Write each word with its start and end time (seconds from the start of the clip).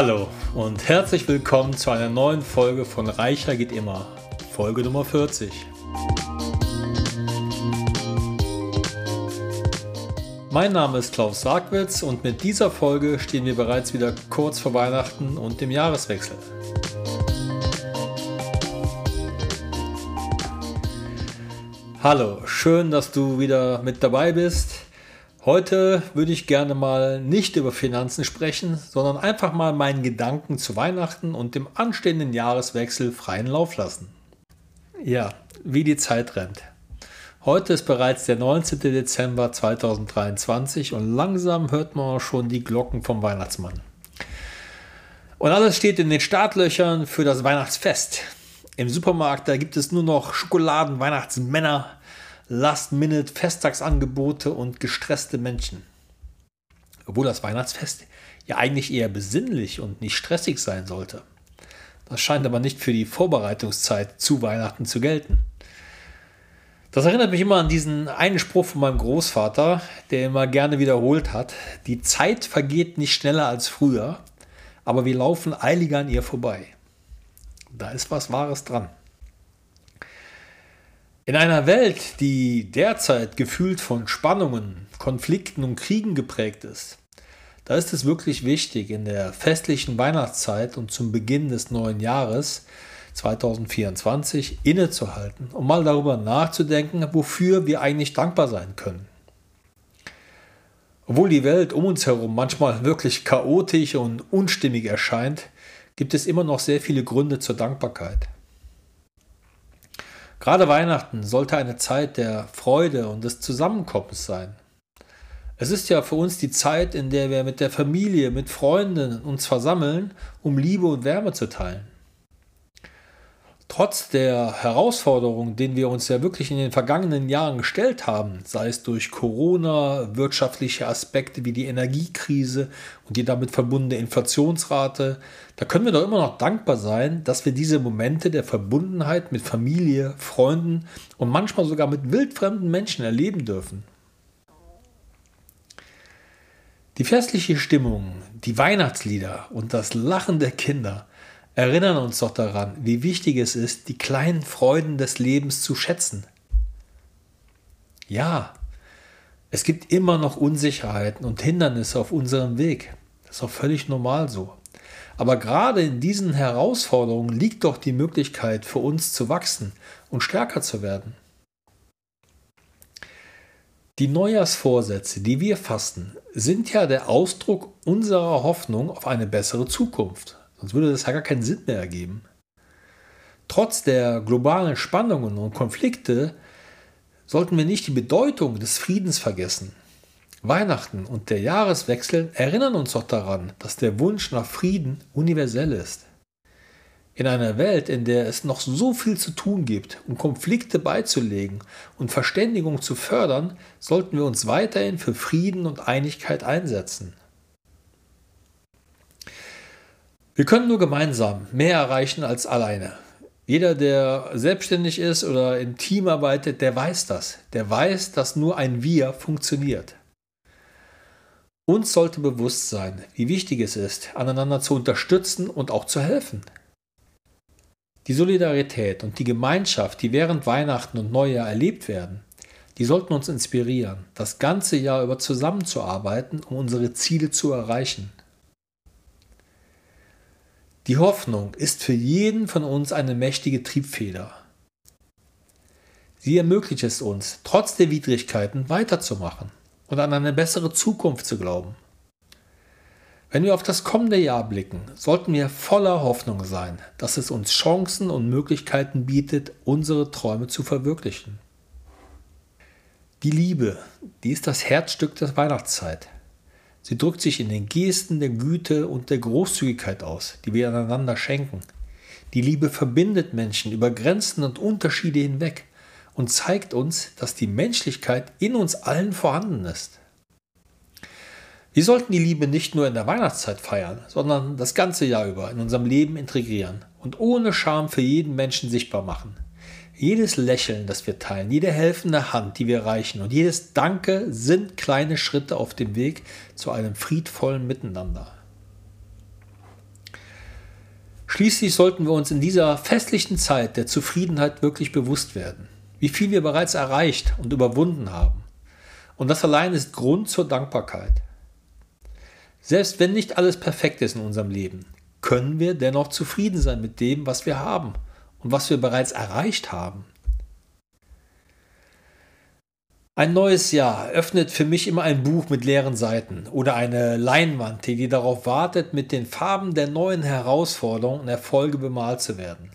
Hallo 0.00 0.28
und 0.54 0.88
herzlich 0.88 1.26
willkommen 1.26 1.76
zu 1.76 1.90
einer 1.90 2.08
neuen 2.08 2.40
Folge 2.40 2.84
von 2.84 3.08
Reicher 3.08 3.56
geht 3.56 3.72
immer, 3.72 4.06
Folge 4.52 4.82
Nummer 4.82 5.04
40. 5.04 5.50
Mein 10.52 10.70
Name 10.70 10.98
ist 10.98 11.14
Klaus 11.14 11.40
Sargwitz 11.40 12.04
und 12.04 12.22
mit 12.22 12.44
dieser 12.44 12.70
Folge 12.70 13.18
stehen 13.18 13.44
wir 13.44 13.56
bereits 13.56 13.92
wieder 13.92 14.14
kurz 14.30 14.60
vor 14.60 14.72
Weihnachten 14.72 15.36
und 15.36 15.60
dem 15.60 15.72
Jahreswechsel. 15.72 16.36
Hallo, 22.04 22.46
schön, 22.46 22.92
dass 22.92 23.10
du 23.10 23.40
wieder 23.40 23.82
mit 23.82 24.00
dabei 24.00 24.30
bist. 24.30 24.77
Heute 25.48 26.02
würde 26.12 26.30
ich 26.30 26.46
gerne 26.46 26.74
mal 26.74 27.22
nicht 27.22 27.56
über 27.56 27.72
Finanzen 27.72 28.22
sprechen, 28.22 28.76
sondern 28.76 29.16
einfach 29.16 29.54
mal 29.54 29.72
meinen 29.72 30.02
Gedanken 30.02 30.58
zu 30.58 30.76
Weihnachten 30.76 31.34
und 31.34 31.54
dem 31.54 31.68
anstehenden 31.72 32.34
Jahreswechsel 32.34 33.12
freien 33.12 33.46
Lauf 33.46 33.78
lassen. 33.78 34.10
Ja, 35.02 35.30
wie 35.64 35.84
die 35.84 35.96
Zeit 35.96 36.36
rennt. 36.36 36.64
Heute 37.46 37.72
ist 37.72 37.86
bereits 37.86 38.26
der 38.26 38.36
19. 38.36 38.80
Dezember 38.80 39.50
2023 39.50 40.92
und 40.92 41.16
langsam 41.16 41.70
hört 41.70 41.96
man 41.96 42.16
auch 42.16 42.20
schon 42.20 42.50
die 42.50 42.62
Glocken 42.62 43.02
vom 43.02 43.22
Weihnachtsmann. 43.22 43.80
Und 45.38 45.50
alles 45.50 45.78
steht 45.78 45.98
in 45.98 46.10
den 46.10 46.20
Startlöchern 46.20 47.06
für 47.06 47.24
das 47.24 47.42
Weihnachtsfest. 47.42 48.20
Im 48.76 48.90
Supermarkt, 48.90 49.48
da 49.48 49.56
gibt 49.56 49.78
es 49.78 49.92
nur 49.92 50.02
noch 50.02 50.34
Schokoladen-Weihnachtsmänner, 50.34 51.97
Last-Minute-Festtagsangebote 52.48 54.52
und 54.52 54.80
gestresste 54.80 55.38
Menschen. 55.38 55.82
Obwohl 57.06 57.26
das 57.26 57.42
Weihnachtsfest 57.42 58.04
ja 58.46 58.56
eigentlich 58.56 58.92
eher 58.92 59.08
besinnlich 59.08 59.80
und 59.80 60.00
nicht 60.00 60.16
stressig 60.16 60.58
sein 60.58 60.86
sollte. 60.86 61.22
Das 62.08 62.20
scheint 62.20 62.46
aber 62.46 62.58
nicht 62.58 62.80
für 62.80 62.92
die 62.92 63.04
Vorbereitungszeit 63.04 64.20
zu 64.20 64.40
Weihnachten 64.40 64.86
zu 64.86 65.00
gelten. 65.00 65.40
Das 66.90 67.04
erinnert 67.04 67.30
mich 67.30 67.42
immer 67.42 67.56
an 67.56 67.68
diesen 67.68 68.08
einen 68.08 68.38
Spruch 68.38 68.64
von 68.64 68.80
meinem 68.80 68.96
Großvater, 68.96 69.82
der 70.10 70.26
immer 70.26 70.46
gerne 70.46 70.78
wiederholt 70.78 71.34
hat. 71.34 71.52
Die 71.86 72.00
Zeit 72.00 72.46
vergeht 72.46 72.96
nicht 72.96 73.12
schneller 73.12 73.46
als 73.46 73.68
früher, 73.68 74.20
aber 74.86 75.04
wir 75.04 75.14
laufen 75.14 75.52
eiliger 75.52 75.98
an 75.98 76.08
ihr 76.08 76.22
vorbei. 76.22 76.64
Da 77.70 77.90
ist 77.90 78.10
was 78.10 78.32
Wahres 78.32 78.64
dran. 78.64 78.88
In 81.28 81.36
einer 81.36 81.66
Welt, 81.66 82.20
die 82.20 82.70
derzeit 82.70 83.36
gefühlt 83.36 83.82
von 83.82 84.08
Spannungen, 84.08 84.86
Konflikten 84.98 85.62
und 85.62 85.76
Kriegen 85.76 86.14
geprägt 86.14 86.64
ist, 86.64 86.96
da 87.66 87.76
ist 87.76 87.92
es 87.92 88.06
wirklich 88.06 88.46
wichtig, 88.46 88.88
in 88.88 89.04
der 89.04 89.34
festlichen 89.34 89.98
Weihnachtszeit 89.98 90.78
und 90.78 90.90
zum 90.90 91.12
Beginn 91.12 91.50
des 91.50 91.70
neuen 91.70 92.00
Jahres 92.00 92.64
2024 93.12 94.60
innezuhalten, 94.62 95.48
um 95.52 95.66
mal 95.66 95.84
darüber 95.84 96.16
nachzudenken, 96.16 97.06
wofür 97.12 97.66
wir 97.66 97.82
eigentlich 97.82 98.14
dankbar 98.14 98.48
sein 98.48 98.74
können. 98.74 99.06
Obwohl 101.06 101.28
die 101.28 101.44
Welt 101.44 101.74
um 101.74 101.84
uns 101.84 102.06
herum 102.06 102.34
manchmal 102.34 102.86
wirklich 102.86 103.26
chaotisch 103.26 103.96
und 103.96 104.24
unstimmig 104.32 104.86
erscheint, 104.86 105.50
gibt 105.94 106.14
es 106.14 106.26
immer 106.26 106.44
noch 106.44 106.58
sehr 106.58 106.80
viele 106.80 107.04
Gründe 107.04 107.38
zur 107.38 107.54
Dankbarkeit. 107.54 108.30
Gerade 110.40 110.68
Weihnachten 110.68 111.24
sollte 111.24 111.56
eine 111.56 111.76
Zeit 111.76 112.16
der 112.16 112.46
Freude 112.52 113.08
und 113.08 113.24
des 113.24 113.40
Zusammenkommens 113.40 114.24
sein. 114.24 114.54
Es 115.56 115.72
ist 115.72 115.88
ja 115.88 116.02
für 116.02 116.14
uns 116.14 116.38
die 116.38 116.50
Zeit, 116.50 116.94
in 116.94 117.10
der 117.10 117.30
wir 117.30 117.42
mit 117.42 117.58
der 117.58 117.70
Familie, 117.70 118.30
mit 118.30 118.48
Freunden 118.48 119.20
uns 119.22 119.46
versammeln, 119.46 120.14
um 120.42 120.56
Liebe 120.56 120.86
und 120.86 121.02
Wärme 121.02 121.32
zu 121.32 121.48
teilen. 121.48 121.84
Trotz 123.68 124.08
der 124.08 124.62
Herausforderungen, 124.62 125.54
denen 125.54 125.76
wir 125.76 125.90
uns 125.90 126.08
ja 126.08 126.22
wirklich 126.22 126.50
in 126.50 126.56
den 126.56 126.72
vergangenen 126.72 127.28
Jahren 127.28 127.58
gestellt 127.58 128.06
haben, 128.06 128.38
sei 128.44 128.68
es 128.68 128.82
durch 128.82 129.10
Corona, 129.10 130.16
wirtschaftliche 130.16 130.88
Aspekte 130.88 131.44
wie 131.44 131.52
die 131.52 131.66
Energiekrise 131.66 132.70
und 133.06 133.18
die 133.18 133.26
damit 133.26 133.50
verbundene 133.50 134.00
Inflationsrate, 134.00 135.20
da 135.56 135.64
können 135.66 135.84
wir 135.84 135.92
doch 135.92 136.02
immer 136.02 136.16
noch 136.16 136.38
dankbar 136.38 136.78
sein, 136.78 137.24
dass 137.24 137.44
wir 137.44 137.52
diese 137.52 137.78
Momente 137.78 138.30
der 138.30 138.42
Verbundenheit 138.42 139.32
mit 139.32 139.42
Familie, 139.42 140.14
Freunden 140.16 140.86
und 141.18 141.28
manchmal 141.28 141.66
sogar 141.66 141.88
mit 141.88 142.10
wildfremden 142.10 142.70
Menschen 142.70 143.04
erleben 143.04 143.44
dürfen. 143.44 143.84
Die 146.96 147.04
festliche 147.04 147.58
Stimmung, 147.58 148.14
die 148.44 148.56
Weihnachtslieder 148.56 149.48
und 149.50 149.74
das 149.74 149.92
Lachen 149.92 150.38
der 150.38 150.52
Kinder– 150.52 151.06
erinnern 151.58 151.96
uns 151.96 152.20
doch 152.20 152.30
daran, 152.30 152.76
wie 152.82 153.02
wichtig 153.02 153.36
es 153.36 153.56
ist, 153.56 153.88
die 153.88 153.98
kleinen 153.98 154.42
Freuden 154.42 154.96
des 154.96 155.18
Lebens 155.18 155.60
zu 155.60 155.74
schätzen. 155.74 156.24
Ja, 158.06 158.54
es 159.50 159.64
gibt 159.64 159.92
immer 159.92 160.18
noch 160.18 160.36
Unsicherheiten 160.36 161.26
und 161.26 161.42
Hindernisse 161.42 161.98
auf 161.98 162.12
unserem 162.12 162.58
Weg. 162.58 162.94
Das 163.26 163.38
ist 163.38 163.42
auch 163.42 163.50
völlig 163.50 163.88
normal 163.88 164.28
so. 164.28 164.52
Aber 165.16 165.36
gerade 165.36 165.82
in 165.82 165.98
diesen 165.98 166.32
Herausforderungen 166.32 167.36
liegt 167.36 167.64
doch 167.64 167.76
die 167.76 167.92
Möglichkeit 167.92 168.64
für 168.64 168.78
uns 168.78 169.12
zu 169.12 169.28
wachsen 169.28 169.72
und 170.10 170.22
stärker 170.22 170.62
zu 170.62 170.80
werden. 170.80 171.16
Die 173.98 174.06
Neujahrsvorsätze, 174.06 175.22
die 175.22 175.40
wir 175.40 175.56
fassen, 175.56 176.16
sind 176.32 176.72
ja 176.72 176.86
der 176.86 177.08
Ausdruck 177.08 177.72
unserer 177.84 178.44
Hoffnung 178.44 178.90
auf 178.90 179.08
eine 179.08 179.26
bessere 179.26 179.66
Zukunft. 179.66 180.37
Sonst 180.58 180.74
würde 180.74 180.90
das 180.90 181.06
ja 181.06 181.12
gar 181.12 181.22
keinen 181.22 181.42
Sinn 181.42 181.62
mehr 181.66 181.78
ergeben. 181.78 182.22
Trotz 183.48 183.82
der 183.82 184.20
globalen 184.20 184.76
Spannungen 184.76 185.38
und 185.38 185.54
Konflikte 185.54 186.34
sollten 187.26 187.56
wir 187.56 187.64
nicht 187.64 187.86
die 187.86 187.92
Bedeutung 187.92 188.58
des 188.58 188.78
Friedens 188.78 189.18
vergessen. 189.18 189.72
Weihnachten 190.42 191.04
und 191.04 191.30
der 191.30 191.40
Jahreswechsel 191.40 192.30
erinnern 192.34 192.74
uns 192.74 192.92
doch 192.92 193.02
daran, 193.02 193.52
dass 193.58 193.76
der 193.76 193.98
Wunsch 193.98 194.30
nach 194.32 194.46
Frieden 194.46 194.98
universell 195.12 195.72
ist. 195.72 196.06
In 197.14 197.26
einer 197.26 197.58
Welt, 197.58 197.88
in 197.88 198.04
der 198.04 198.28
es 198.28 198.44
noch 198.44 198.60
so 198.60 198.94
viel 198.94 199.18
zu 199.18 199.32
tun 199.32 199.64
gibt, 199.64 200.00
um 200.06 200.16
Konflikte 200.16 200.78
beizulegen 200.78 201.58
und 201.98 202.12
Verständigung 202.12 202.80
zu 202.80 202.94
fördern, 202.94 203.58
sollten 203.80 204.16
wir 204.16 204.24
uns 204.24 204.46
weiterhin 204.46 204.98
für 204.98 205.14
Frieden 205.14 205.66
und 205.66 205.88
Einigkeit 205.88 206.44
einsetzen. 206.44 207.14
Wir 210.38 210.44
können 210.44 210.68
nur 210.68 210.78
gemeinsam 210.78 211.48
mehr 211.50 211.74
erreichen 211.74 212.22
als 212.22 212.46
alleine. 212.46 212.92
Jeder, 213.46 213.74
der 213.74 214.30
selbstständig 214.34 215.00
ist 215.00 215.24
oder 215.24 215.58
im 215.58 215.76
Team 215.76 216.06
arbeitet, 216.06 216.60
der 216.60 216.76
weiß 216.76 217.06
das. 217.06 217.40
Der 217.54 217.68
weiß, 217.68 218.12
dass 218.12 218.36
nur 218.36 218.56
ein 218.56 218.84
Wir 218.84 219.12
funktioniert. 219.14 219.96
Uns 221.66 221.92
sollte 221.92 222.20
bewusst 222.20 222.68
sein, 222.70 223.02
wie 223.14 223.26
wichtig 223.26 223.58
es 223.58 223.74
ist, 223.74 224.14
aneinander 224.14 224.60
zu 224.60 224.76
unterstützen 224.76 225.50
und 225.50 225.72
auch 225.72 225.86
zu 225.86 226.00
helfen. 226.00 226.42
Die 228.06 228.14
Solidarität 228.14 229.02
und 229.02 229.18
die 229.18 229.24
Gemeinschaft, 229.24 230.00
die 230.02 230.12
während 230.12 230.46
Weihnachten 230.46 230.98
und 230.98 231.10
Neujahr 231.10 231.48
erlebt 231.48 231.88
werden, 231.88 232.20
die 232.78 232.84
sollten 232.84 233.12
uns 233.12 233.28
inspirieren, 233.28 234.04
das 234.14 234.38
ganze 234.38 234.76
Jahr 234.76 235.02
über 235.02 235.18
zusammenzuarbeiten, 235.18 236.44
um 236.44 236.58
unsere 236.58 236.92
Ziele 236.92 237.32
zu 237.32 237.52
erreichen. 237.52 238.12
Die 240.88 240.96
Hoffnung 240.96 241.54
ist 241.54 241.82
für 241.82 241.92
jeden 241.92 242.48
von 242.48 242.64
uns 242.64 242.94
eine 242.94 243.14
mächtige 243.14 243.62
Triebfeder. 243.62 244.32
Sie 246.18 246.38
ermöglicht 246.38 246.82
es 246.82 247.02
uns, 247.02 247.40
trotz 247.44 247.76
der 247.76 247.90
Widrigkeiten 247.90 248.70
weiterzumachen 248.70 249.50
und 249.88 250.00
an 250.00 250.14
eine 250.14 250.32
bessere 250.32 250.72
Zukunft 250.72 251.26
zu 251.26 251.36
glauben. 251.36 251.76
Wenn 253.30 253.44
wir 253.44 253.52
auf 253.52 253.62
das 253.62 253.84
kommende 253.84 254.16
Jahr 254.16 254.48
blicken, 254.48 254.80
sollten 254.94 255.34
wir 255.34 255.50
voller 255.50 256.00
Hoffnung 256.00 256.42
sein, 256.44 256.78
dass 256.96 257.18
es 257.18 257.30
uns 257.30 257.50
Chancen 257.50 258.08
und 258.08 258.30
Möglichkeiten 258.30 259.04
bietet, 259.04 259.52
unsere 259.66 260.10
Träume 260.10 260.46
zu 260.46 260.62
verwirklichen. 260.62 261.38
Die 263.22 263.30
Liebe, 263.30 263.76
die 264.24 264.30
ist 264.30 264.46
das 264.46 264.64
Herzstück 264.64 265.16
der 265.16 265.36
Weihnachtszeit. 265.36 266.08
Sie 266.88 266.96
drückt 266.96 267.20
sich 267.20 267.38
in 267.38 267.50
den 267.50 267.66
Gesten 267.66 268.18
der 268.18 268.30
Güte 268.30 268.88
und 268.88 269.10
der 269.10 269.18
Großzügigkeit 269.18 270.02
aus, 270.02 270.38
die 270.46 270.54
wir 270.54 270.68
aneinander 270.68 271.18
schenken. 271.18 271.60
Die 272.32 272.40
Liebe 272.40 272.70
verbindet 272.70 273.34
Menschen 273.34 273.72
über 273.72 273.90
Grenzen 273.90 274.42
und 274.42 274.58
Unterschiede 274.58 275.20
hinweg 275.20 275.64
und 276.14 276.32
zeigt 276.32 276.72
uns, 276.72 277.10
dass 277.16 277.34
die 277.34 277.46
Menschlichkeit 277.46 278.32
in 278.38 278.54
uns 278.54 278.74
allen 278.74 279.12
vorhanden 279.12 279.66
ist. 279.66 279.98
Wir 281.74 281.84
sollten 281.84 282.10
die 282.10 282.18
Liebe 282.18 282.46
nicht 282.46 282.74
nur 282.74 282.86
in 282.86 282.94
der 282.94 283.06
Weihnachtszeit 283.06 283.60
feiern, 283.60 284.00
sondern 284.08 284.56
das 284.56 284.74
ganze 284.74 285.04
Jahr 285.04 285.26
über 285.26 285.50
in 285.50 285.60
unserem 285.60 285.84
Leben 285.84 286.16
integrieren 286.16 286.86
und 287.00 287.20
ohne 287.20 287.52
Scham 287.52 287.90
für 287.90 288.00
jeden 288.00 288.34
Menschen 288.34 288.70
sichtbar 288.70 289.02
machen. 289.02 289.36
Jedes 290.00 290.36
Lächeln, 290.36 290.86
das 290.86 291.08
wir 291.08 291.18
teilen, 291.18 291.50
jede 291.50 291.72
helfende 291.72 292.32
Hand, 292.32 292.60
die 292.60 292.68
wir 292.68 292.86
reichen 292.86 293.20
und 293.20 293.32
jedes 293.32 293.72
Danke 293.72 294.32
sind 294.32 294.76
kleine 294.76 295.16
Schritte 295.16 295.56
auf 295.56 295.74
dem 295.74 295.96
Weg 295.96 296.22
zu 296.54 296.70
einem 296.70 296.94
friedvollen 296.94 297.66
Miteinander. 297.66 298.32
Schließlich 301.26 301.74
sollten 301.74 302.04
wir 302.04 302.12
uns 302.12 302.30
in 302.30 302.40
dieser 302.40 302.78
festlichen 302.78 303.38
Zeit 303.38 303.76
der 303.76 303.88
Zufriedenheit 303.88 304.62
wirklich 304.62 304.92
bewusst 304.92 305.34
werden, 305.34 305.66
wie 305.98 306.08
viel 306.08 306.30
wir 306.30 306.42
bereits 306.42 306.74
erreicht 306.74 307.34
und 307.42 307.52
überwunden 307.52 308.12
haben. 308.12 308.44
Und 309.16 309.26
das 309.26 309.42
allein 309.42 309.74
ist 309.74 309.92
Grund 309.92 310.28
zur 310.28 310.46
Dankbarkeit. 310.46 311.22
Selbst 312.60 313.00
wenn 313.00 313.14
nicht 313.14 313.36
alles 313.36 313.58
perfekt 313.58 314.00
ist 314.00 314.14
in 314.14 314.22
unserem 314.22 314.50
Leben, 314.50 314.86
können 315.22 315.58
wir 315.58 315.74
dennoch 315.74 316.06
zufrieden 316.06 316.60
sein 316.60 316.80
mit 316.80 317.00
dem, 317.00 317.26
was 317.26 317.46
wir 317.46 317.58
haben 317.58 317.94
und 318.48 318.52
was 318.52 318.70
wir 318.70 318.80
bereits 318.80 319.12
erreicht 319.12 319.72
haben. 319.72 320.06
Ein 323.14 323.34
neues 323.34 323.72
Jahr 323.72 324.08
öffnet 324.08 324.50
für 324.50 324.64
mich 324.64 324.88
immer 324.88 325.02
ein 325.02 325.22
Buch 325.22 325.50
mit 325.50 325.66
leeren 325.66 325.96
Seiten 325.96 326.46
oder 326.50 326.74
eine 326.74 327.18
Leinwand, 327.18 327.86
die 327.86 328.08
darauf 328.08 328.46
wartet, 328.46 328.94
mit 328.94 329.12
den 329.12 329.26
Farben 329.26 329.74
der 329.74 329.88
neuen 329.88 330.22
Herausforderungen 330.22 331.20
und 331.20 331.28
Erfolge 331.28 331.76
bemalt 331.76 332.22
zu 332.22 332.38
werden. 332.38 332.70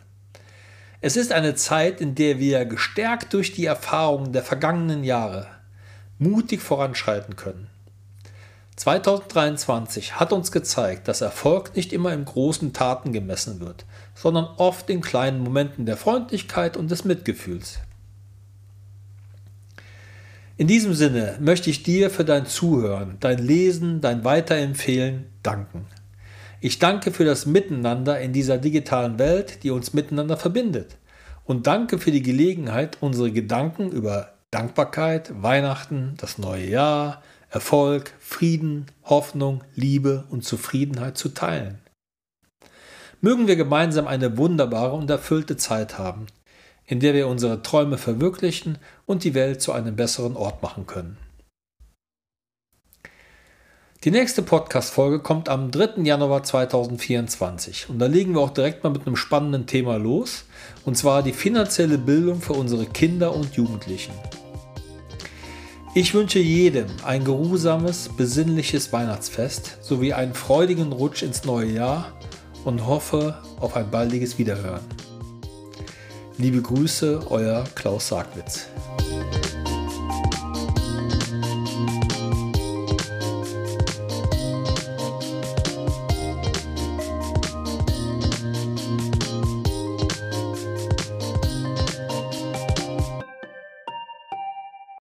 Es 1.01 1.17
ist 1.17 1.31
eine 1.31 1.55
Zeit, 1.55 2.01
in 2.01 2.13
der 2.13 2.37
wir 2.37 2.65
gestärkt 2.65 3.33
durch 3.33 3.51
die 3.53 3.65
Erfahrungen 3.65 4.31
der 4.31 4.43
vergangenen 4.43 5.03
Jahre 5.03 5.47
mutig 6.19 6.61
voranschreiten 6.61 7.35
können. 7.35 7.67
2023 8.75 10.19
hat 10.19 10.33
uns 10.33 10.51
gezeigt, 10.51 11.07
dass 11.07 11.21
Erfolg 11.21 11.75
nicht 11.75 11.93
immer 11.93 12.11
in 12.13 12.25
großen 12.25 12.73
Taten 12.73 13.13
gemessen 13.13 13.59
wird, 13.59 13.85
sondern 14.15 14.45
oft 14.57 14.89
in 14.89 15.01
kleinen 15.01 15.41
Momenten 15.41 15.85
der 15.85 15.97
Freundlichkeit 15.97 16.75
und 16.75 16.89
des 16.89 17.05
Mitgefühls. 17.05 17.79
In 20.57 20.67
diesem 20.67 20.93
Sinne 20.93 21.37
möchte 21.39 21.69
ich 21.69 21.83
dir 21.83 22.09
für 22.09 22.25
dein 22.25 22.45
Zuhören, 22.45 23.17
dein 23.19 23.39
Lesen, 23.39 24.01
dein 24.01 24.23
Weiterempfehlen 24.23 25.25
danken. 25.41 25.87
Ich 26.61 26.79
danke 26.79 27.11
für 27.11 27.25
das 27.25 27.45
Miteinander 27.45 28.19
in 28.19 28.33
dieser 28.33 28.57
digitalen 28.57 29.19
Welt, 29.19 29.63
die 29.63 29.71
uns 29.71 29.93
miteinander 29.93 30.37
verbindet. 30.37 30.97
Und 31.43 31.67
danke 31.67 31.99
für 31.99 32.11
die 32.11 32.21
Gelegenheit, 32.21 32.97
unsere 33.01 33.31
Gedanken 33.31 33.91
über 33.91 34.33
Dankbarkeit, 34.51 35.31
Weihnachten, 35.41 36.13
das 36.17 36.37
neue 36.37 36.69
Jahr, 36.69 37.21
Erfolg, 37.53 38.15
Frieden, 38.19 38.87
Hoffnung, 39.03 39.63
Liebe 39.75 40.23
und 40.31 40.43
Zufriedenheit 40.43 41.19
zu 41.19 41.29
teilen. 41.29 41.77
Mögen 43.21 43.47
wir 43.47 43.55
gemeinsam 43.55 44.07
eine 44.07 44.39
wunderbare 44.39 44.93
und 44.93 45.07
erfüllte 45.07 45.55
Zeit 45.55 45.99
haben, 45.99 46.25
in 46.87 46.99
der 46.99 47.13
wir 47.13 47.27
unsere 47.27 47.61
Träume 47.61 47.99
verwirklichen 47.99 48.79
und 49.05 49.23
die 49.23 49.35
Welt 49.35 49.61
zu 49.61 49.71
einem 49.71 49.95
besseren 49.95 50.35
Ort 50.35 50.63
machen 50.63 50.87
können. 50.87 51.17
Die 54.03 54.11
nächste 54.11 54.41
Podcast-Folge 54.41 55.19
kommt 55.19 55.47
am 55.47 55.69
3. 55.69 56.01
Januar 56.01 56.41
2024 56.41 57.87
und 57.87 57.99
da 57.99 58.07
legen 58.07 58.33
wir 58.33 58.41
auch 58.41 58.49
direkt 58.49 58.83
mal 58.83 58.89
mit 58.89 59.05
einem 59.05 59.15
spannenden 59.15 59.67
Thema 59.67 59.97
los 59.97 60.45
und 60.85 60.97
zwar 60.97 61.21
die 61.21 61.33
finanzielle 61.33 61.99
Bildung 61.99 62.41
für 62.41 62.53
unsere 62.53 62.87
Kinder 62.87 63.35
und 63.35 63.55
Jugendlichen. 63.55 64.13
Ich 65.95 66.15
wünsche 66.15 66.39
jedem 66.39 66.87
ein 67.03 67.23
geruhsames, 67.23 68.09
besinnliches 68.17 68.91
Weihnachtsfest 68.91 69.77
sowie 69.81 70.13
einen 70.13 70.33
freudigen 70.33 70.91
Rutsch 70.91 71.21
ins 71.21 71.45
neue 71.45 71.69
Jahr 71.71 72.13
und 72.65 72.87
hoffe 72.87 73.37
auf 73.59 73.75
ein 73.75 73.91
baldiges 73.91 74.39
Wiederhören. 74.39 74.81
Liebe 76.39 76.63
Grüße, 76.63 77.27
euer 77.29 77.63
Klaus 77.75 78.07
Sargwitz. 78.07 78.69